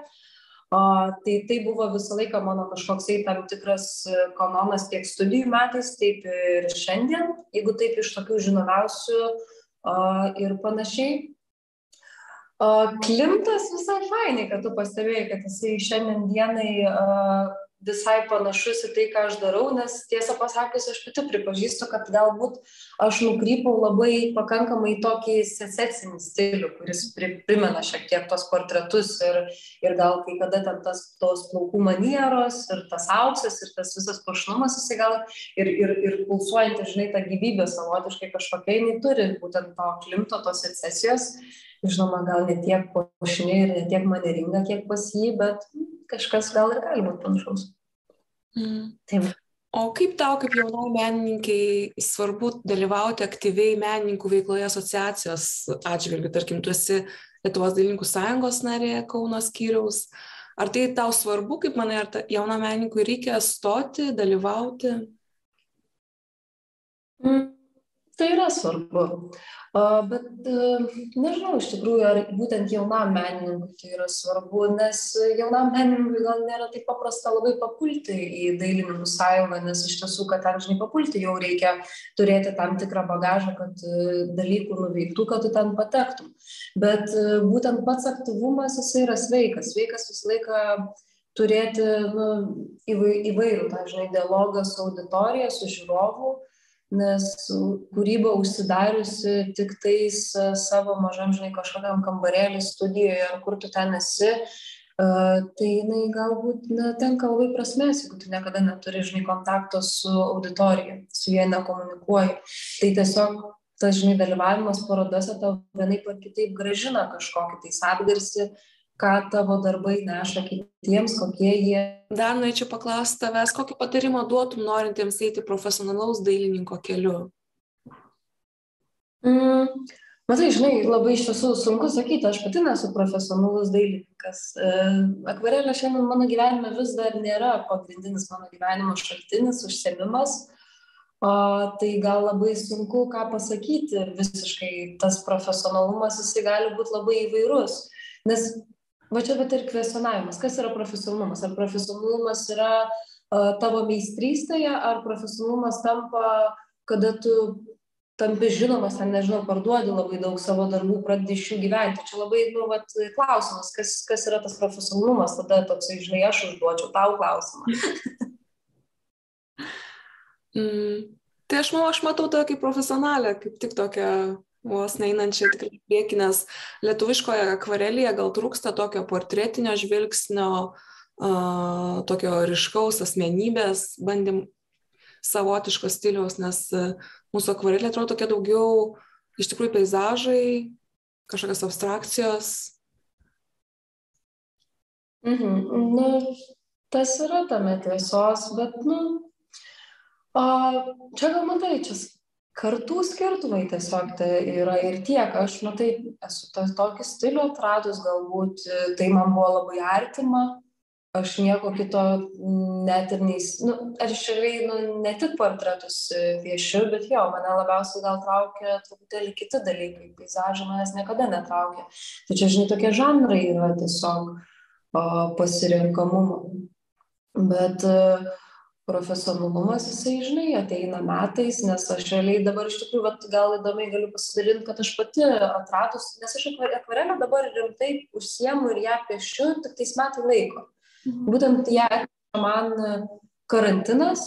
O, 0.68 0.78
tai 1.24 1.38
tai 1.48 1.62
buvo 1.64 1.86
visą 1.94 2.16
laiką 2.16 2.42
mano 2.44 2.66
kažkoksai 2.68 3.22
tam 3.24 3.46
tikras 3.48 4.04
kanonas 4.36 4.88
tiek 4.90 5.06
studijų 5.08 5.48
metais, 5.48 5.94
taip 5.96 6.26
ir 6.28 6.68
šiandien, 6.76 7.32
jeigu 7.56 7.72
taip 7.80 7.96
iš 8.00 8.12
tokių 8.16 8.40
žinomiausių 8.50 9.20
o, 9.24 9.94
ir 10.40 10.58
panašiai. 10.64 11.22
O, 12.60 12.68
Klimtas 13.04 13.70
visai 13.72 14.02
fainai, 14.10 14.48
kad 14.50 14.64
tu 14.64 14.74
pastebėjai, 14.76 15.24
kad 15.30 15.48
jisai 15.48 15.78
šiandien 15.80 16.28
dienai 16.32 16.72
uh, 16.90 17.56
visai 17.84 18.24
panašus 18.26 18.80
į 18.88 18.90
tai, 18.96 19.04
ką 19.12 19.24
aš 19.28 19.36
darau, 19.38 19.68
nes 19.76 19.94
tiesą 20.10 20.34
pasakius, 20.38 20.88
aš 20.90 20.98
pati 21.04 21.22
pripažįstu, 21.28 21.86
kad 21.90 22.08
galbūt 22.10 22.58
aš 23.04 23.20
nukrypau 23.22 23.76
labai 23.84 24.32
pakankamai 24.34 24.96
tokį 25.04 25.36
sesecinį 25.46 26.18
stilių, 26.22 26.72
kuris 26.78 27.04
pri, 27.14 27.30
primena 27.46 27.82
šiek 27.86 28.08
tiek 28.10 28.26
tos 28.30 28.48
portretus 28.50 29.14
ir, 29.24 29.38
ir 29.84 29.94
gal 29.98 30.24
kai 30.26 30.34
kada 30.40 30.62
ten 30.66 30.80
tas, 30.86 31.04
tos 31.22 31.46
plaukų 31.52 31.82
manieros 31.90 32.64
ir 32.74 32.82
tas 32.90 33.06
auksas 33.14 33.60
ir 33.62 33.70
tas 33.76 33.94
visas 33.94 34.18
pašnumas, 34.26 34.80
jisai 34.80 34.98
gal 34.98 35.14
ir, 35.54 35.70
ir, 35.70 35.94
ir 36.02 36.18
pulsuojantį, 36.30 36.88
žinai, 36.94 37.08
tą 37.14 37.22
gyvybę 37.28 37.68
savotiškai 37.70 38.32
kažkokia, 38.34 38.80
jinai 38.80 38.98
turi 39.04 39.30
būtent 39.38 39.78
to 39.78 39.92
klimto, 40.06 40.42
tos 40.42 40.66
secesijos. 40.66 41.30
Žinoma, 41.86 42.24
gal 42.26 42.42
ne 42.48 42.56
tiek 42.58 42.88
puošni 42.90 43.52
ir 43.54 43.70
ne 43.70 43.84
tiek 43.86 44.02
maneringa, 44.10 44.64
kiek 44.66 44.88
pas 44.90 45.04
jį, 45.14 45.36
bet 45.38 45.62
kažkas 46.10 46.52
gal 46.54 46.72
ir 46.74 46.80
gali 46.84 47.04
būti 47.04 47.22
panašaus. 47.24 47.68
Mm. 48.56 48.96
Taip. 49.08 49.28
O 49.76 49.90
kaip 49.92 50.14
tau, 50.16 50.38
kaip 50.40 50.54
jaunai 50.56 50.88
menininkai, 50.94 52.00
svarbu 52.00 52.54
dalyvauti 52.66 53.26
aktyviai 53.26 53.76
menininkų 53.80 54.30
veikloje 54.32 54.64
asociacijos 54.64 55.44
atžvilgiu? 55.86 56.32
Tarkim, 56.32 56.62
tu 56.64 56.72
esi 56.72 57.02
Lietuvos 57.44 57.76
dailininkų 57.76 58.06
sąjungos 58.08 58.62
narė 58.66 58.94
Kauno 59.08 59.38
skyriaus. 59.44 60.08
Ar 60.58 60.72
tai 60.74 60.88
tau 60.96 61.12
svarbu, 61.14 61.60
kaip 61.62 61.76
manai, 61.78 62.00
ar 62.00 62.24
jaunam 62.32 62.64
menininkui 62.64 63.04
reikia 63.06 63.36
stoti, 63.44 64.08
dalyvauti? 64.16 64.96
Mm. 67.22 67.57
Tai 68.18 68.26
yra 68.34 68.48
svarbu. 68.50 69.02
Bet 70.10 70.46
nežinau 71.14 71.58
iš 71.60 71.68
tikrųjų, 71.74 72.00
ar 72.08 72.18
būtent 72.34 72.72
jaunam 72.72 73.12
menininkui 73.14 73.76
tai 73.78 73.92
yra 73.94 74.08
svarbu, 74.10 74.64
nes 74.74 75.02
jaunam 75.38 75.68
menininkui 75.74 76.24
gal 76.24 76.40
nėra 76.48 76.66
taip 76.72 76.88
paprasta 76.88 77.30
labai 77.34 77.52
papulti 77.60 78.16
į 78.16 78.48
dailininkų 78.58 79.06
sąjungą, 79.12 79.60
nes 79.68 79.84
iš 79.86 80.00
tiesų, 80.00 80.26
kad 80.32 80.42
ten, 80.46 80.58
žinai, 80.64 80.78
papulti 80.80 81.22
jau 81.22 81.36
reikia 81.38 81.76
turėti 82.18 82.56
tam 82.58 82.74
tikrą 82.80 83.04
bagažą, 83.12 83.54
kad 83.60 83.86
dalykų 84.40 84.80
nuveiktų, 84.80 85.28
kad 85.28 85.46
tu 85.46 85.52
ten 85.54 85.76
patektum. 85.78 86.32
Bet 86.80 87.06
būtent 87.46 87.84
pats 87.86 88.08
aktyvumas 88.10 88.80
jisai 88.80 89.04
yra 89.06 89.18
sveikas. 89.20 89.74
Sveikas 89.76 90.08
visą 90.10 90.32
laiką 90.32 90.64
turėti 91.38 91.86
nu, 92.16 92.28
įvairų, 92.88 93.70
tą, 93.70 93.86
žinai, 93.86 94.10
dialogą 94.16 94.66
su 94.66 94.88
auditorija, 94.88 95.52
su 95.54 95.70
žiūrovu 95.70 96.38
nes 96.94 97.24
kūryba 97.94 98.32
užsidariusi 98.40 99.52
tik 99.58 99.74
tais 99.82 100.22
e, 100.32 100.48
savo 100.56 100.96
mažam, 101.02 101.34
žinai, 101.36 101.50
kažkokiam 101.52 102.00
kambarėlį 102.06 102.62
studijoje, 102.64 103.26
ar 103.28 103.40
kur 103.44 103.58
tu 103.60 103.68
ten 103.74 103.92
esi, 103.98 104.30
uh, 104.32 104.68
tai 104.98 105.68
jinai 105.68 106.08
galbūt 106.10 106.66
netenka 106.74 107.28
labai 107.30 107.52
prasmės, 107.54 108.02
jeigu 108.02 108.18
tu 108.18 108.32
niekada 108.32 108.62
neturi, 108.64 109.04
žinai, 109.06 109.22
kontakto 109.26 109.78
su 109.84 110.10
auditorija, 110.10 110.96
su 111.14 111.30
jie 111.30 111.44
nekomunikuoji. 111.46 112.34
Tai 112.80 112.90
tiesiog 112.96 113.36
tas, 113.78 113.94
žinai, 114.00 114.16
dalyvavimas 114.18 114.82
parodose 114.88 115.36
tau 115.38 115.60
vienaip 115.78 116.08
ar 116.10 116.18
kitaip 116.18 116.56
gražina 116.58 117.06
kažkokį 117.12 117.60
tais 117.62 117.78
atgarsį, 117.92 118.48
ką 118.98 119.14
tavo 119.32 119.60
darbai 119.62 120.00
neša 120.06 120.42
kitiems, 120.48 121.14
kokie 121.20 121.52
jie. 121.54 121.82
Dar 122.10 122.36
norėčiau 122.38 122.68
paklausti 122.70 123.20
tavęs, 123.22 123.54
kokį 123.56 123.78
patarimą 123.78 124.24
duotum 124.30 124.64
norintiems 124.66 125.20
eiti 125.22 125.44
profesionalaus 125.46 126.22
dailininko 126.26 126.80
keliu? 126.84 127.18
Mm, 129.26 129.68
matai, 130.30 130.48
žinai, 130.54 130.82
labai 130.86 131.14
iš 131.14 131.26
tiesų 131.28 131.52
sunku 131.58 131.90
sakyti, 131.92 132.26
aš 132.30 132.40
pati 132.44 132.62
nesu 132.64 132.90
profesionalus 132.94 133.70
dailininkas. 133.74 134.44
E, 134.58 134.70
akvarelė 135.30 135.74
šiandien 135.78 136.06
mano 136.08 136.26
gyvenime 136.30 136.72
vis 136.78 136.94
dar 136.98 137.18
nėra 137.18 137.56
pagrindinis 137.70 138.28
mano 138.32 138.48
gyvenimo 138.52 138.96
šaltinis, 138.98 139.62
užsiemimas. 139.68 140.38
O, 141.18 141.30
tai 141.80 141.96
gal 141.98 142.22
labai 142.28 142.52
sunku 142.54 143.08
ką 143.10 143.24
pasakyti 143.32 144.04
visiškai, 144.18 144.72
tas 145.02 145.18
profesionalumas 145.26 146.20
jisai 146.22 146.44
gali 146.46 146.74
būti 146.78 146.94
labai 146.94 147.16
įvairus. 147.24 147.80
Nes 148.28 148.44
va 149.14 149.22
čia 149.24 149.38
bet 149.38 149.54
ir 149.56 149.66
kvestionavimas, 149.70 150.40
kas 150.42 150.58
yra 150.60 150.72
profesionalumas? 150.74 151.42
Ar 151.46 151.56
profesionalumas 151.56 152.44
yra 152.54 152.72
uh, 152.84 153.52
tavo 153.62 153.84
meistrystėje, 153.88 154.70
ar 154.70 155.02
profesionalumas 155.06 155.82
tampa, 155.84 156.54
kada 156.88 157.14
tu 157.22 157.34
tampi 158.18 158.50
žinomas, 158.50 158.96
ten 158.98 159.12
nežinau, 159.14 159.44
parduodi 159.46 159.92
labai 159.94 160.18
daug 160.18 160.40
savo 160.42 160.66
darbų, 160.70 160.98
pradedi 161.06 161.36
iš 161.38 161.52
jų 161.52 161.60
gyventi. 161.62 162.06
Čia 162.08 162.24
labai, 162.24 162.48
nu, 162.54 162.66
vat, 162.70 162.90
klausimas, 163.14 163.70
kas, 163.76 163.94
kas 164.08 164.26
yra 164.30 164.40
tas 164.42 164.58
profesionalumas, 164.58 165.36
tada 165.38 165.60
toksai, 165.68 166.00
žinai, 166.02 166.24
aš 166.26 166.42
užduočiau 166.48 166.90
tau 166.96 167.14
klausimą. 167.20 167.76
mm, 170.58 170.98
tai 171.46 171.62
aš 171.62 171.72
manau, 171.76 171.92
aš 171.92 172.02
matau 172.06 172.26
tave 172.32 172.48
kaip 172.50 172.62
profesionalę, 172.64 173.36
kaip 173.38 173.60
tik 173.62 173.78
tokią 173.78 174.10
vos 174.66 174.98
neinančią 174.98 175.50
tikrai 175.54 175.80
prieki, 175.88 176.18
nes 176.18 176.44
lietuviškoje 176.84 177.48
akvarelėje 177.54 178.14
gal 178.18 178.32
trūksta 178.34 178.74
tokio 178.76 179.04
portretinio 179.08 179.74
žvilgsnio, 179.78 180.50
uh, 180.74 182.00
tokio 182.08 182.42
ryškaus 182.48 183.02
asmenybės, 183.04 183.98
bandym 184.02 184.46
savotiško 185.24 185.90
stiliaus, 185.92 186.38
nes 186.42 186.64
uh, 186.74 186.96
mūsų 187.34 187.54
akvarelė 187.54 187.92
atrodo 187.92 188.14
tokia 188.14 188.30
daugiau 188.30 188.98
iš 189.38 189.52
tikrųjų 189.52 189.76
peizažai, 189.78 190.48
kažkokios 191.30 191.64
abstrakcijos. 191.66 192.50
Mhm. 195.26 195.54
Nu, 195.94 196.06
tas 196.90 197.18
yra 197.20 197.44
tame 197.50 197.76
tiesos, 197.84 198.48
bet, 198.56 198.76
nu, 198.86 199.00
o, 200.34 200.44
čia 201.18 201.32
gal 201.34 201.44
matai, 201.48 201.78
čia 201.84 201.98
kartų 202.58 203.02
skirtumai 203.06 203.64
tiesiog 203.70 204.14
tai 204.18 204.30
yra 204.58 204.78
ir 204.82 205.00
tiek. 205.06 205.34
Aš, 205.38 205.60
matai, 205.66 205.90
esu 206.26 206.48
tas 206.54 206.72
tokį 206.78 207.06
stilių 207.06 207.50
atradus, 207.52 208.00
galbūt 208.04 208.64
tai 208.98 209.10
man 209.14 209.34
buvo 209.36 209.60
labai 209.60 209.78
artima, 209.84 210.42
aš 211.16 211.38
nieko 211.42 211.72
kito 211.76 212.02
net 212.86 213.12
ir 213.14 213.22
neįs... 213.24 213.50
Nu, 213.64 213.76
aš 214.02 214.24
realiai 214.32 214.66
nu, 214.68 214.98
ne 215.04 215.14
tik 215.20 215.36
portretus 215.38 215.96
e, 216.14 216.24
piešiu, 216.44 216.84
bet 216.92 217.06
jo, 217.10 217.22
mane 217.32 217.54
labiausiai 217.60 218.04
gal 218.04 218.20
traukia 218.24 218.78
truputėlį 218.86 219.32
kiti 219.38 219.62
dalykai. 219.64 220.10
Peizažai 220.18 220.68
manęs 220.68 220.94
niekada 220.96 221.30
netraukia. 221.30 221.86
Tai 222.28 222.38
čia, 222.38 222.50
žinai, 222.50 222.68
tokie 222.70 222.92
žanrai 222.96 223.40
yra 223.54 223.72
tiesiog 223.78 224.34
pasirinkamumo. 225.38 226.42
Bet 227.48 227.84
uh, 227.86 228.24
profesionalumas, 228.88 229.84
jisai, 229.90 230.14
žinai, 230.24 230.46
ateina 230.56 231.02
metais, 231.04 231.60
nes 231.66 231.84
aš 231.92 232.06
realiai 232.08 232.40
dabar 232.46 232.70
iš 232.70 232.78
tikrųjų, 232.80 233.04
vat, 233.04 233.26
gal 233.32 233.58
įdomiai 233.58 233.90
galiu 233.92 234.08
pasidalinti, 234.14 234.64
kad 234.64 234.80
aš 234.80 234.94
pati 234.96 235.26
atradus, 235.28 236.10
nes 236.22 236.36
aš 236.38 236.48
akvarelę 236.80 237.18
dabar 237.20 237.50
rimtai 237.52 237.92
užsiemu 238.16 238.72
ir 238.72 238.82
ją 238.86 238.98
piešiu 239.10 239.48
tik 239.64 239.76
tais 239.80 239.94
metai 240.00 240.24
laiko. 240.24 240.66
Mhm. 241.04 241.24
Būtent 241.28 241.72
ją 241.74 241.88
man 242.40 242.72
karantinas, 243.52 244.24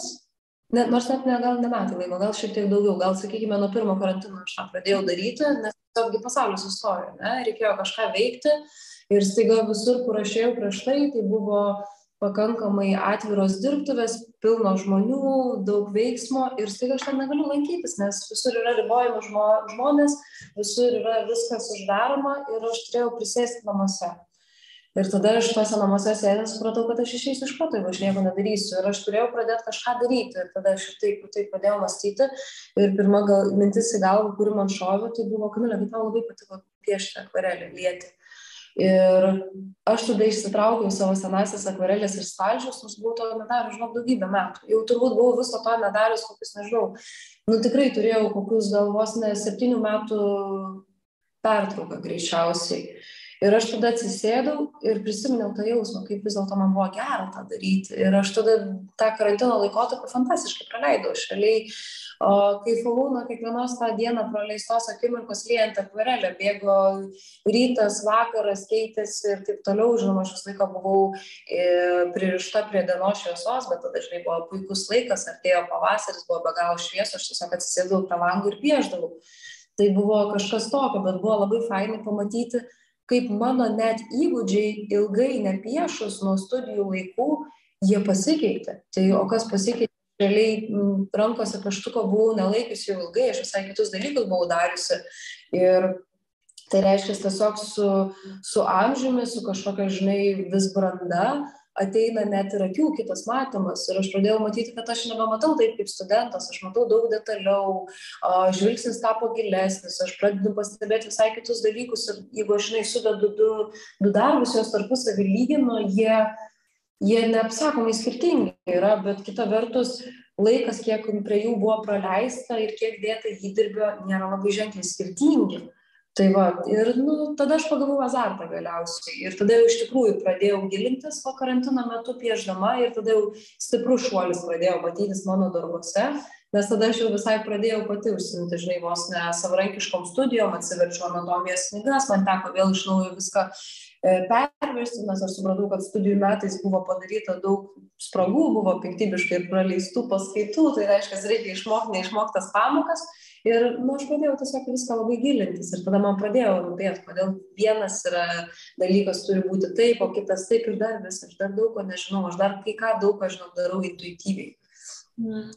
net, 0.74 0.92
nors 0.94 1.10
net 1.10 1.26
ne, 1.26 1.40
gal 1.42 1.58
ne 1.62 1.72
metai 1.72 1.98
laiko, 1.98 2.20
gal 2.22 2.36
šiek 2.38 2.54
tiek 2.56 2.70
daugiau, 2.72 3.00
gal 3.02 3.18
sakykime 3.18 3.58
nuo 3.62 3.72
pirmo 3.74 3.98
karantino 4.02 4.44
aš 4.46 4.58
tą 4.60 4.68
pradėjau 4.76 5.02
daryti, 5.10 5.48
nes 5.66 5.78
tiesiog 5.96 6.22
pasaulis 6.24 6.66
sustojo, 6.68 7.16
ne, 7.20 7.40
reikėjo 7.48 7.74
kažką 7.82 8.12
veikti 8.14 8.54
ir 9.12 9.26
staiga 9.28 9.66
visur, 9.68 10.04
kur 10.06 10.22
aš 10.22 10.38
ėjau 10.38 10.54
prieš 10.60 10.84
tai, 10.86 11.00
tai 11.14 11.26
buvo 11.28 11.64
pakankamai 12.22 12.92
atviros 12.96 13.58
dirbtuvės, 13.64 14.18
pilno 14.44 14.76
žmonių, 14.78 15.22
daug 15.68 15.90
veiksmo 15.96 16.52
ir 16.62 16.70
staiga 16.70 17.00
aš 17.00 17.08
ten 17.08 17.18
negaliu 17.22 17.48
lankytis, 17.50 17.98
nes 18.02 18.24
visur 18.30 18.58
yra 18.62 18.76
ribojami 18.78 19.24
žmo, 19.28 19.46
žmonės, 19.74 20.18
visur 20.58 21.00
yra 21.02 21.24
viskas 21.30 21.72
uždaroma 21.78 22.42
ir 22.54 22.68
aš 22.70 22.84
turėjau 22.90 23.16
prisėsti 23.18 23.66
namuose. 23.70 24.12
Ir 25.00 25.08
tada 25.08 25.38
aš 25.40 25.54
tuose 25.56 25.78
namuose 25.80 26.12
sėdęs 26.20 26.58
supratau, 26.58 26.82
kad 26.90 27.00
aš 27.00 27.14
išeisiu 27.16 27.46
iš 27.48 27.54
proto, 27.56 27.78
jeigu 27.80 27.94
aš 27.94 28.00
nieko 28.04 28.24
nedarysiu. 28.26 28.74
Ir 28.82 28.90
aš 28.90 29.00
turėjau 29.06 29.30
pradėti 29.32 29.64
kažką 29.70 29.94
daryti. 30.02 30.42
Ir 30.42 30.50
tada 30.52 30.74
aš 30.76 30.88
taip, 31.00 31.22
taip 31.32 31.48
pradėjau 31.54 31.78
mąstyti. 31.80 32.28
Ir 32.76 32.98
pirma 32.98 33.22
gal, 33.30 33.54
mintis 33.56 33.94
į 33.96 34.02
galvą, 34.04 34.34
kuri 34.36 34.58
man 34.58 34.68
šovė, 34.74 35.14
tai 35.16 35.30
buvo, 35.32 35.48
Kamilė, 35.54 35.78
kad 35.86 35.94
tau 35.96 36.10
labai 36.10 36.26
patiko 36.28 36.60
piešti 36.84 37.22
akvarelį, 37.24 37.72
lieti. 37.78 38.12
Ir 38.80 39.28
aš 39.92 40.06
tada 40.08 40.28
išsitraukiau 40.30 40.92
savo 40.94 41.16
senasias 41.20 41.66
akvarelės 41.68 42.16
ir 42.20 42.28
stalčius, 42.28 42.80
nors 42.84 43.00
buvau 43.02 43.16
to 43.18 43.28
nedarius, 43.36 43.76
žinau, 43.76 43.90
daugybę 43.96 44.30
metų. 44.32 44.68
Jau 44.72 44.84
turbūt 44.88 45.18
buvau 45.18 45.40
viso 45.42 45.60
to 45.64 45.74
nedarius, 45.82 46.24
kokius, 46.30 46.54
nežinau, 46.60 46.84
nu 47.52 47.60
tikrai 47.66 47.90
turėjau 47.96 48.30
kokius 48.36 48.72
galvos 48.72 49.18
ne 49.20 49.34
septynių 49.36 49.82
metų 49.84 50.22
pertrauką 51.44 52.00
greičiausiai. 52.04 53.02
Ir 53.42 53.56
aš 53.58 53.72
tada 53.72 53.90
atsisėdau 53.90 54.68
ir 54.86 55.00
prisiminiau 55.02 55.50
tą 55.58 55.66
jausmą, 55.66 56.04
kaip 56.06 56.22
vis 56.22 56.36
dėlto 56.38 56.60
man 56.60 56.76
buvo 56.76 56.86
gera 56.94 57.26
tą 57.34 57.42
daryti. 57.50 57.96
Ir 57.98 58.14
aš 58.20 58.36
tada 58.36 58.60
tą 59.02 59.08
karantino 59.18 59.56
laikotarpį 59.64 60.12
fantastiškai 60.12 60.68
praleidau. 60.70 61.16
Aš 61.18 61.24
realiai 62.22 62.60
kaifavau 62.66 63.10
nuo 63.14 63.26
kiekvienos 63.26 63.78
tą 63.80 63.96
dieną 63.98 64.32
praleistos 64.32 64.90
akimirkos 64.90 65.46
liejant 65.50 65.78
akvarelę. 65.80 66.36
Bėgo 66.40 66.78
rytas, 67.46 68.04
vakaras, 68.06 68.66
keitėsi 68.70 69.32
ir 69.32 69.44
taip 69.46 69.62
toliau. 69.66 69.98
Žinoma, 69.98 70.22
aš 70.22 70.36
visą 70.36 70.52
laiką 70.52 70.68
buvau 70.74 71.14
e, 71.14 72.12
pririšta 72.16 72.68
prie 72.70 72.84
dienos 72.88 73.22
šviesos, 73.22 73.70
bet 73.70 73.82
tada 73.82 73.94
dažnai 73.98 74.24
buvo 74.26 74.48
puikus 74.50 74.88
laikas, 74.92 75.28
artėjo 75.28 75.66
pavasaris, 75.70 76.26
buvo 76.28 76.42
be 76.46 76.54
galo 76.58 76.78
švieso, 76.78 77.18
aš 77.18 77.30
tiesiog 77.32 77.56
atsisėdau 77.58 78.04
prie 78.08 78.20
langų 78.22 78.54
ir 78.54 78.60
pieždavau. 78.62 79.14
Tai 79.80 79.88
buvo 79.96 80.20
kažkas 80.34 80.70
tokio, 80.70 81.02
bet 81.06 81.22
buvo 81.24 81.42
labai 81.46 81.64
fainai 81.70 82.02
pamatyti, 82.06 82.62
kaip 83.10 83.32
mano 83.34 83.68
net 83.74 84.04
įgūdžiai 84.14 84.88
ilgai 84.94 85.40
nepiešus 85.48 86.22
nuo 86.26 86.38
studijų 86.40 86.92
laikų, 86.92 87.32
jie 87.88 88.04
pasikeitė. 88.06 88.82
Tai 88.94 89.08
o 89.18 89.26
kas 89.32 89.48
pasikeitė? 89.50 89.91
Realiai 90.22 90.70
rankose 91.18 91.62
pieštuko 91.64 92.06
buvau 92.12 92.38
nelaikiusi 92.38 92.92
jau 92.92 93.00
ilgai, 93.00 93.32
aš 93.34 93.44
visai 93.46 93.66
kitus 93.70 93.94
dalykus 93.94 94.30
buvau 94.30 94.50
dariusi. 94.52 95.02
Ir 95.58 95.90
tai 96.72 96.84
reiškia 96.86 97.18
tiesiog 97.26 97.58
su, 97.60 97.88
su 98.48 98.68
amžiumi, 98.68 99.26
su 99.28 99.44
kažkokia, 99.44 99.90
žinai, 99.92 100.22
vis 100.54 100.70
branda, 100.76 101.26
ateina 101.80 102.24
net 102.28 102.54
ir 102.56 102.64
akių 102.66 102.92
kitas 102.98 103.24
matymas. 103.30 103.86
Ir 103.90 104.00
aš 104.02 104.10
pradėjau 104.14 104.38
matyti, 104.44 104.74
kad 104.76 104.90
aš 104.92 105.06
nebematau 105.12 105.54
taip 105.60 105.78
kaip 105.80 105.90
studentas, 105.92 106.50
aš 106.52 106.62
matau 106.66 106.86
daug 106.90 107.08
detaliau, 107.12 107.86
žvilgsnis 108.58 109.02
tapo 109.04 109.32
gilesnis, 109.38 110.00
aš 110.04 110.16
pradedu 110.20 110.54
pastebėti 110.58 111.12
visai 111.12 111.32
kitus 111.36 111.64
dalykus 111.66 112.08
ir 112.12 112.22
jeigu 112.42 112.58
aš, 112.58 112.70
žinai, 112.72 112.86
sudedu 112.88 113.32
du, 113.40 113.52
du 114.04 114.14
darbus, 114.16 114.56
jos 114.58 114.72
tarpusavį 114.74 115.28
lyginu, 115.28 115.80
jie, 115.88 116.18
jie 117.02 117.22
neapsakomai 117.32 117.94
skirtingi 117.98 118.56
yra, 118.70 118.96
bet 119.04 119.24
kita 119.26 119.48
vertus, 119.52 120.00
laikas, 120.42 120.82
kiek 120.86 121.06
prie 121.26 121.44
jų 121.46 121.58
buvo 121.62 121.82
praleista 121.86 122.60
ir 122.62 122.74
kiek 122.80 123.02
dėta 123.04 123.34
įdirbio, 123.34 123.94
nėra 124.10 124.32
labai 124.36 124.54
ženkliai 124.56 124.88
skirtingi. 124.88 125.64
Tai 126.12 126.26
va 126.36 126.46
ir 126.68 126.90
nu 127.00 127.32
tada 127.40 127.56
aš 127.56 127.70
pagavau 127.72 128.02
azartą 128.04 128.50
galiausiai. 128.52 129.22
Ir 129.30 129.38
tada 129.40 129.56
jau 129.56 129.68
iš 129.70 129.78
tikrųjų 129.86 130.18
pradėjau 130.20 130.58
gilintis 130.74 131.22
po 131.24 131.32
karantino 131.38 131.86
metu 131.88 132.18
piešdama 132.20 132.74
ir 132.84 132.92
tada 132.98 133.16
jau 133.16 133.30
stiprus 133.40 134.10
šuolis 134.10 134.44
pradėjo 134.44 134.82
matytis 134.84 135.24
mano 135.30 135.48
darbuose 135.56 136.10
nes 136.52 136.68
tada 136.68 136.90
aš 136.92 137.00
jau 137.00 137.12
visai 137.14 137.38
pradėjau 137.46 137.86
pati 137.88 138.12
užsiimti 138.12 138.60
žinai 138.60 138.82
vos 138.84 139.06
ne 139.12 139.24
savarankiškom 139.40 140.04
studijom 140.10 140.58
atsiverčiau 140.58 141.08
anatomijos 141.08 141.70
knygas 141.72 142.10
man 142.12 142.26
teko 142.28 142.52
vėl 142.58 142.74
iš 142.76 142.84
naujo 142.90 143.14
viską 143.16 143.46
e, 144.04 144.18
perversti 144.30 145.06
nes 145.08 145.24
aš 145.26 145.38
supratau 145.38 145.70
kad 145.72 145.84
studijų 145.86 146.18
metais 146.22 146.60
buvo 146.64 146.84
padaryta 146.88 147.38
daug 147.44 147.72
spragų 148.02 148.46
buvo 148.56 148.78
piktybiškai 148.84 149.38
ir 149.38 149.50
praleistų 149.52 150.08
paskaitų 150.10 150.64
tai 150.78 150.88
reiškias 150.90 151.28
reikia 151.30 151.54
išmokt 151.56 151.92
neišmoktas 151.94 152.50
pamokas. 152.56 153.04
Ir 153.46 153.80
nu 153.82 153.96
aš 153.98 154.06
pradėjau 154.10 154.36
tiesiog 154.38 154.68
viską 154.70 154.98
labai 155.00 155.18
gilintis 155.22 155.72
ir 155.74 155.84
tada 155.86 155.98
man 156.02 156.18
pradėjo 156.20 156.54
rūpėt 156.68 157.02
kodėl 157.08 157.36
vienas 157.58 158.00
yra 158.10 158.26
dalykas 158.82 159.24
turi 159.26 159.42
būti 159.48 159.72
taip 159.78 160.02
o 160.06 160.12
kitas 160.14 160.46
taip 160.50 160.68
ir 160.70 160.78
dar 160.82 161.00
vis 161.06 161.24
aš 161.26 161.38
dar 161.40 161.54
daug 161.58 161.74
ko 161.74 161.86
nežinau 161.86 162.28
aš 162.30 162.38
dar 162.42 162.60
kai 162.66 162.76
ką 162.78 162.96
daug 163.02 163.18
ką 163.22 163.32
žinau 163.34 163.50
darau 163.58 163.82
intuityviai. 163.86 164.54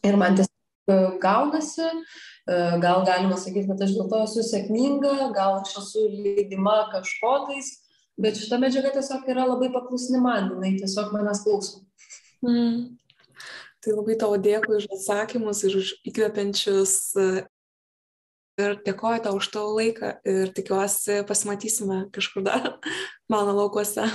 Ir 0.05 0.17
man 0.21 0.37
tiesiog 0.37 0.93
e, 0.93 0.97
gaunasi 1.21 1.85
e, 1.85 1.93
gal 2.81 3.05
galima 3.05 3.37
sakyti 3.41 3.69
kad 3.69 3.85
aš 3.85 3.93
dėl 3.97 4.09
to 4.09 4.21
esu 4.25 4.45
sėkminga 4.49 5.31
gal 5.37 5.61
aš 5.61 5.77
esu 5.81 6.07
lydima 6.09 6.77
kažko 6.93 7.35
tais 7.51 7.71
bet 8.21 8.39
šita 8.39 8.59
medžiaga 8.61 8.93
tiesiog 8.95 9.25
yra 9.31 9.47
labai 9.49 9.71
paklusni 9.73 10.21
man 10.21 10.53
jinai 10.53 10.75
tiesiog 10.79 11.11
manęs 11.15 11.43
klauso 11.45 11.83
mm. 12.45 12.95
Tai 13.85 13.93
labai 13.93 14.15
tau 14.17 14.37
dėkui 14.41 14.79
už 14.79 14.87
atsakymus 14.95 15.59
ir 15.67 15.75
už 15.77 15.91
įkvepiančius 16.09 16.95
ir 18.61 18.77
dėkoju 18.85 19.23
tau 19.25 19.35
už 19.37 19.49
tavo 19.53 19.75
laiką 19.77 20.15
ir 20.25 20.53
tikiuosi 20.55 21.19
pasimatysime 21.27 22.05
kažkur 22.15 22.45
dar 22.47 22.71
mano 23.31 23.53
laukuose 23.59 24.07